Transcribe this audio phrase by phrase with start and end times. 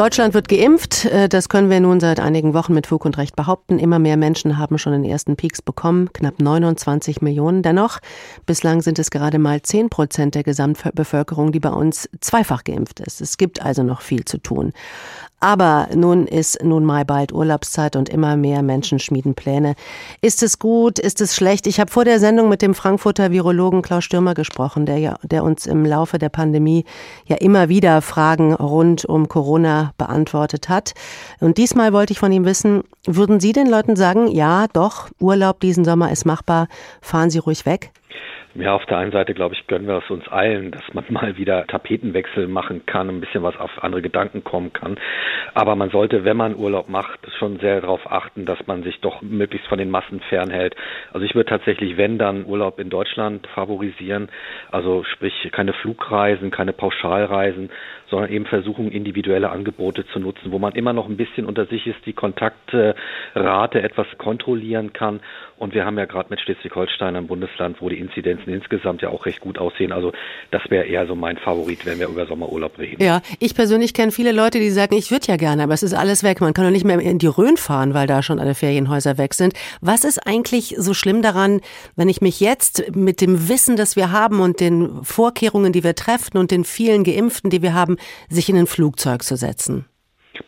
[0.00, 1.04] Deutschland wird geimpft.
[1.04, 3.78] Äh, das können wir nun seit einigen Wochen mit Fug und Recht behaupten.
[3.78, 7.62] Immer mehr Menschen haben schon den ersten Peaks bekommen, knapp 29 Millionen.
[7.62, 7.98] Dennoch,
[8.46, 13.20] bislang sind es gerade mal 10 Prozent der Gesamtbevölkerung, die bei uns zweifach geimpft ist.
[13.20, 14.72] Es gibt also noch viel zu tun.
[15.42, 19.74] Aber nun ist nun mal bald Urlaubszeit und immer mehr Menschen schmieden Pläne.
[20.20, 20.98] Ist es gut?
[20.98, 21.66] Ist es schlecht?
[21.66, 25.42] Ich habe vor der Sendung mit dem Frankfurter Virologen Klaus Stürmer gesprochen, der ja, der
[25.42, 26.84] uns im Laufe der Pandemie
[27.24, 30.94] ja immer wieder Fragen rund um Corona beantwortet hat.
[31.40, 35.60] Und diesmal wollte ich von ihm wissen, würden Sie den Leuten sagen, ja, doch, Urlaub
[35.60, 36.68] diesen Sommer ist machbar,
[37.00, 37.92] fahren Sie ruhig weg?
[38.54, 41.36] Ja, auf der einen Seite, glaube ich, gönnen wir es uns allen, dass man mal
[41.36, 44.98] wieder Tapetenwechsel machen kann, ein bisschen was auf andere Gedanken kommen kann.
[45.54, 49.22] Aber man sollte, wenn man Urlaub macht, schon sehr darauf achten, dass man sich doch
[49.22, 50.74] möglichst von den Massen fernhält.
[51.12, 54.30] Also ich würde tatsächlich, wenn dann Urlaub in Deutschland favorisieren,
[54.72, 57.70] also sprich keine Flugreisen, keine Pauschalreisen,
[58.08, 61.86] sondern eben versuchen, individuelle Angebote zu nutzen, wo man immer noch ein bisschen unter sich
[61.86, 62.96] ist, die Kontaktrate
[63.82, 65.20] etwas kontrollieren kann.
[65.56, 67.98] Und wir haben ja gerade mit Schleswig-Holstein ein Bundesland, wo die
[68.40, 69.92] Inzidenzen insgesamt ja auch recht gut aussehen.
[69.92, 70.12] Also
[70.50, 73.02] das wäre eher so mein Favorit, wenn wir über Sommerurlaub reden.
[73.02, 75.94] Ja, ich persönlich kenne viele Leute, die sagen, ich würde ja gerne, aber es ist
[75.94, 76.40] alles weg.
[76.40, 79.34] Man kann doch nicht mehr in die Rhön fahren, weil da schon alle Ferienhäuser weg
[79.34, 79.54] sind.
[79.80, 81.60] Was ist eigentlich so schlimm daran,
[81.96, 85.94] wenn ich mich jetzt mit dem Wissen, das wir haben und den Vorkehrungen, die wir
[85.94, 87.96] treffen und den vielen Geimpften, die wir haben,
[88.28, 89.86] sich in ein Flugzeug zu setzen?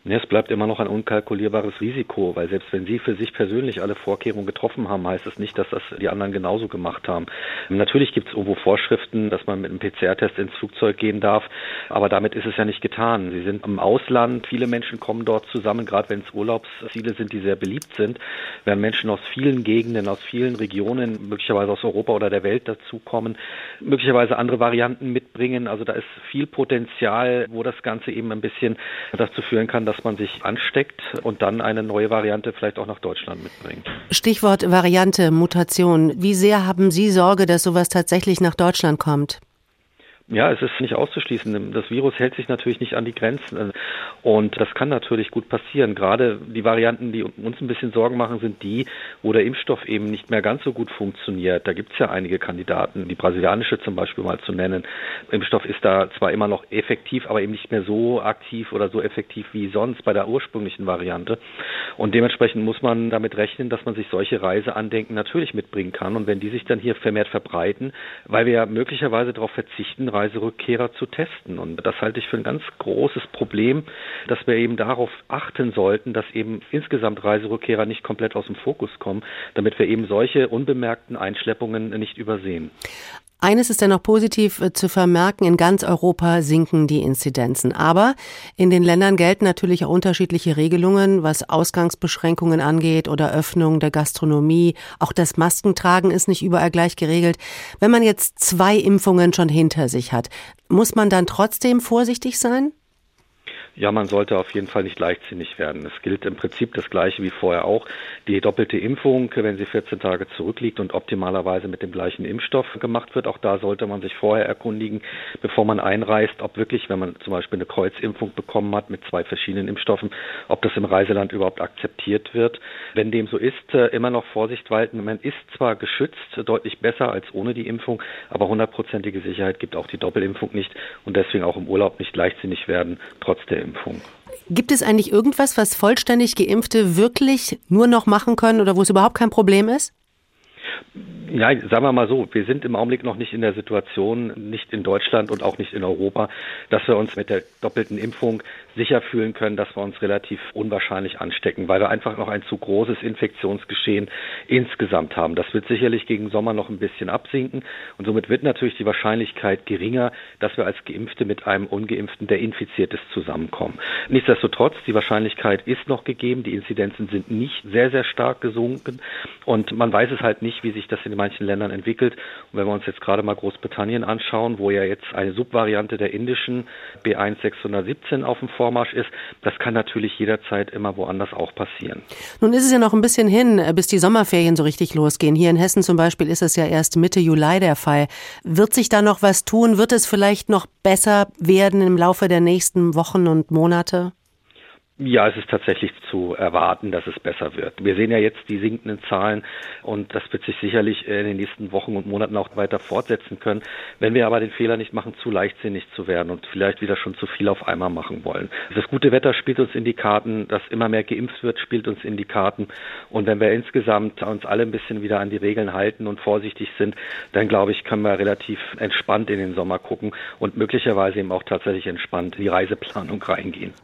[0.04, 3.82] Ja, es bleibt immer noch ein unkalkulierbares Risiko, weil selbst wenn Sie für sich persönlich
[3.82, 7.26] alle Vorkehrungen getroffen haben, heißt es nicht, dass das die anderen genauso gemacht haben.
[7.68, 11.44] Natürlich gibt es irgendwo Vorschriften, dass man mit einem PCR-Test ins Flugzeug gehen darf,
[11.88, 13.30] aber damit ist es ja nicht getan.
[13.30, 17.38] Sie sind im Ausland, viele Menschen kommen dort zusammen, gerade wenn es Urlaubsziele sind, die
[17.38, 18.18] sehr beliebt sind,
[18.64, 23.38] werden Menschen aus vielen Gegenden, aus vielen Regionen, möglicherweise aus Europa oder der Welt dazukommen,
[23.78, 25.68] möglicherweise andere Varianten mitbringen.
[25.68, 28.76] Also da ist viel Potenzial, wo das Ganze eben ein bisschen
[29.16, 32.98] dazu führen kann, dass man sich ansteckt und dann eine neue Variante vielleicht auch nach
[32.98, 33.86] Deutschland mitbringt.
[34.10, 36.12] Stichwort Variante, Mutation.
[36.16, 39.40] Wie sehr haben Sie Sorge, dass sowas tatsächlich nach Deutschland kommt?
[40.28, 41.72] Ja, es ist nicht auszuschließen.
[41.72, 43.72] Das Virus hält sich natürlich nicht an die Grenzen.
[44.22, 45.94] Und das kann natürlich gut passieren.
[45.94, 48.86] Gerade die Varianten, die uns ein bisschen Sorgen machen, sind die,
[49.22, 51.66] wo der Impfstoff eben nicht mehr ganz so gut funktioniert.
[51.66, 54.84] Da gibt es ja einige Kandidaten, die brasilianische zum Beispiel mal zu nennen.
[55.30, 59.02] Impfstoff ist da zwar immer noch effektiv, aber eben nicht mehr so aktiv oder so
[59.02, 61.38] effektiv wie sonst bei der ursprünglichen Variante.
[61.96, 66.16] Und dementsprechend muss man damit rechnen, dass man sich solche Reiseandenken natürlich mitbringen kann.
[66.16, 67.92] Und wenn die sich dann hier vermehrt verbreiten,
[68.26, 71.58] weil wir ja möglicherweise darauf verzichten, Reiserückkehrer zu testen.
[71.58, 73.84] Und das halte ich für ein ganz großes Problem,
[74.28, 78.90] dass wir eben darauf achten sollten, dass eben insgesamt Reiserückkehrer nicht komplett aus dem Fokus
[78.98, 79.22] kommen,
[79.54, 82.70] damit wir eben solche unbemerkten Einschleppungen nicht übersehen.
[83.44, 87.72] Eines ist dennoch positiv äh, zu vermerken, in ganz Europa sinken die Inzidenzen.
[87.72, 88.14] Aber
[88.54, 94.76] in den Ländern gelten natürlich auch unterschiedliche Regelungen, was Ausgangsbeschränkungen angeht oder Öffnung der Gastronomie.
[95.00, 97.36] Auch das Maskentragen ist nicht überall gleich geregelt.
[97.80, 100.28] Wenn man jetzt zwei Impfungen schon hinter sich hat,
[100.68, 102.70] muss man dann trotzdem vorsichtig sein?
[103.74, 105.86] Ja, man sollte auf jeden Fall nicht leichtsinnig werden.
[105.86, 107.86] Es gilt im Prinzip das Gleiche wie vorher auch.
[108.28, 113.14] Die doppelte Impfung, wenn sie 14 Tage zurückliegt und optimalerweise mit dem gleichen Impfstoff gemacht
[113.14, 115.00] wird, auch da sollte man sich vorher erkundigen,
[115.40, 119.24] bevor man einreist, ob wirklich, wenn man zum Beispiel eine Kreuzimpfung bekommen hat mit zwei
[119.24, 120.10] verschiedenen Impfstoffen,
[120.48, 122.60] ob das im Reiseland überhaupt akzeptiert wird.
[122.92, 125.02] Wenn dem so ist, äh, immer noch Vorsicht walten.
[125.02, 129.86] Man ist zwar geschützt, deutlich besser als ohne die Impfung, aber hundertprozentige Sicherheit gibt auch
[129.86, 130.74] die Doppelimpfung nicht
[131.06, 134.00] und deswegen auch im Urlaub nicht leichtsinnig werden, trotz der Impfung.
[134.50, 138.90] Gibt es eigentlich irgendwas, was vollständig Geimpfte wirklich nur noch machen können oder wo es
[138.90, 139.94] überhaupt kein Problem ist?
[141.30, 144.70] Ja, sagen wir mal so, wir sind im Augenblick noch nicht in der Situation, nicht
[144.72, 146.28] in Deutschland und auch nicht in Europa,
[146.68, 148.42] dass wir uns mit der doppelten Impfung
[148.76, 152.56] sicher fühlen können, dass wir uns relativ unwahrscheinlich anstecken, weil wir einfach noch ein zu
[152.56, 154.08] großes Infektionsgeschehen
[154.48, 155.34] insgesamt haben.
[155.34, 157.64] Das wird sicherlich gegen Sommer noch ein bisschen absinken
[157.98, 162.38] und somit wird natürlich die Wahrscheinlichkeit geringer, dass wir als Geimpfte mit einem Ungeimpften, der
[162.38, 163.78] infiziert ist, zusammenkommen.
[164.08, 169.00] Nichtsdestotrotz, die Wahrscheinlichkeit ist noch gegeben, die Inzidenzen sind nicht sehr, sehr stark gesunken
[169.44, 172.14] und man weiß es halt nicht, wie sich das in manchen Ländern entwickelt.
[172.52, 176.12] Und wenn wir uns jetzt gerade mal Großbritannien anschauen, wo ja jetzt eine Subvariante der
[176.12, 176.66] indischen
[177.04, 179.08] B1 617 auf dem Vormarsch ist,
[179.42, 182.02] das kann natürlich jederzeit immer woanders auch passieren.
[182.40, 185.34] Nun ist es ja noch ein bisschen hin, bis die Sommerferien so richtig losgehen.
[185.34, 188.06] Hier in Hessen zum Beispiel ist es ja erst Mitte Juli der Fall.
[188.44, 189.78] Wird sich da noch was tun?
[189.78, 194.12] Wird es vielleicht noch besser werden im Laufe der nächsten Wochen und Monate?
[195.04, 197.84] Ja, es ist tatsächlich zu erwarten, dass es besser wird.
[197.84, 199.42] Wir sehen ja jetzt die sinkenden Zahlen
[199.82, 203.62] und das wird sich sicherlich in den nächsten Wochen und Monaten auch weiter fortsetzen können.
[203.98, 207.16] Wenn wir aber den Fehler nicht machen, zu leichtsinnig zu werden und vielleicht wieder schon
[207.16, 208.48] zu viel auf einmal machen wollen.
[208.76, 212.04] Das gute Wetter spielt uns in die Karten, dass immer mehr geimpft wird, spielt uns
[212.04, 212.68] in die Karten.
[213.10, 216.68] Und wenn wir insgesamt uns alle ein bisschen wieder an die Regeln halten und vorsichtig
[216.78, 216.94] sind,
[217.32, 221.42] dann glaube ich, können wir relativ entspannt in den Sommer gucken und möglicherweise eben auch
[221.42, 223.74] tatsächlich entspannt in die Reiseplanung reingehen.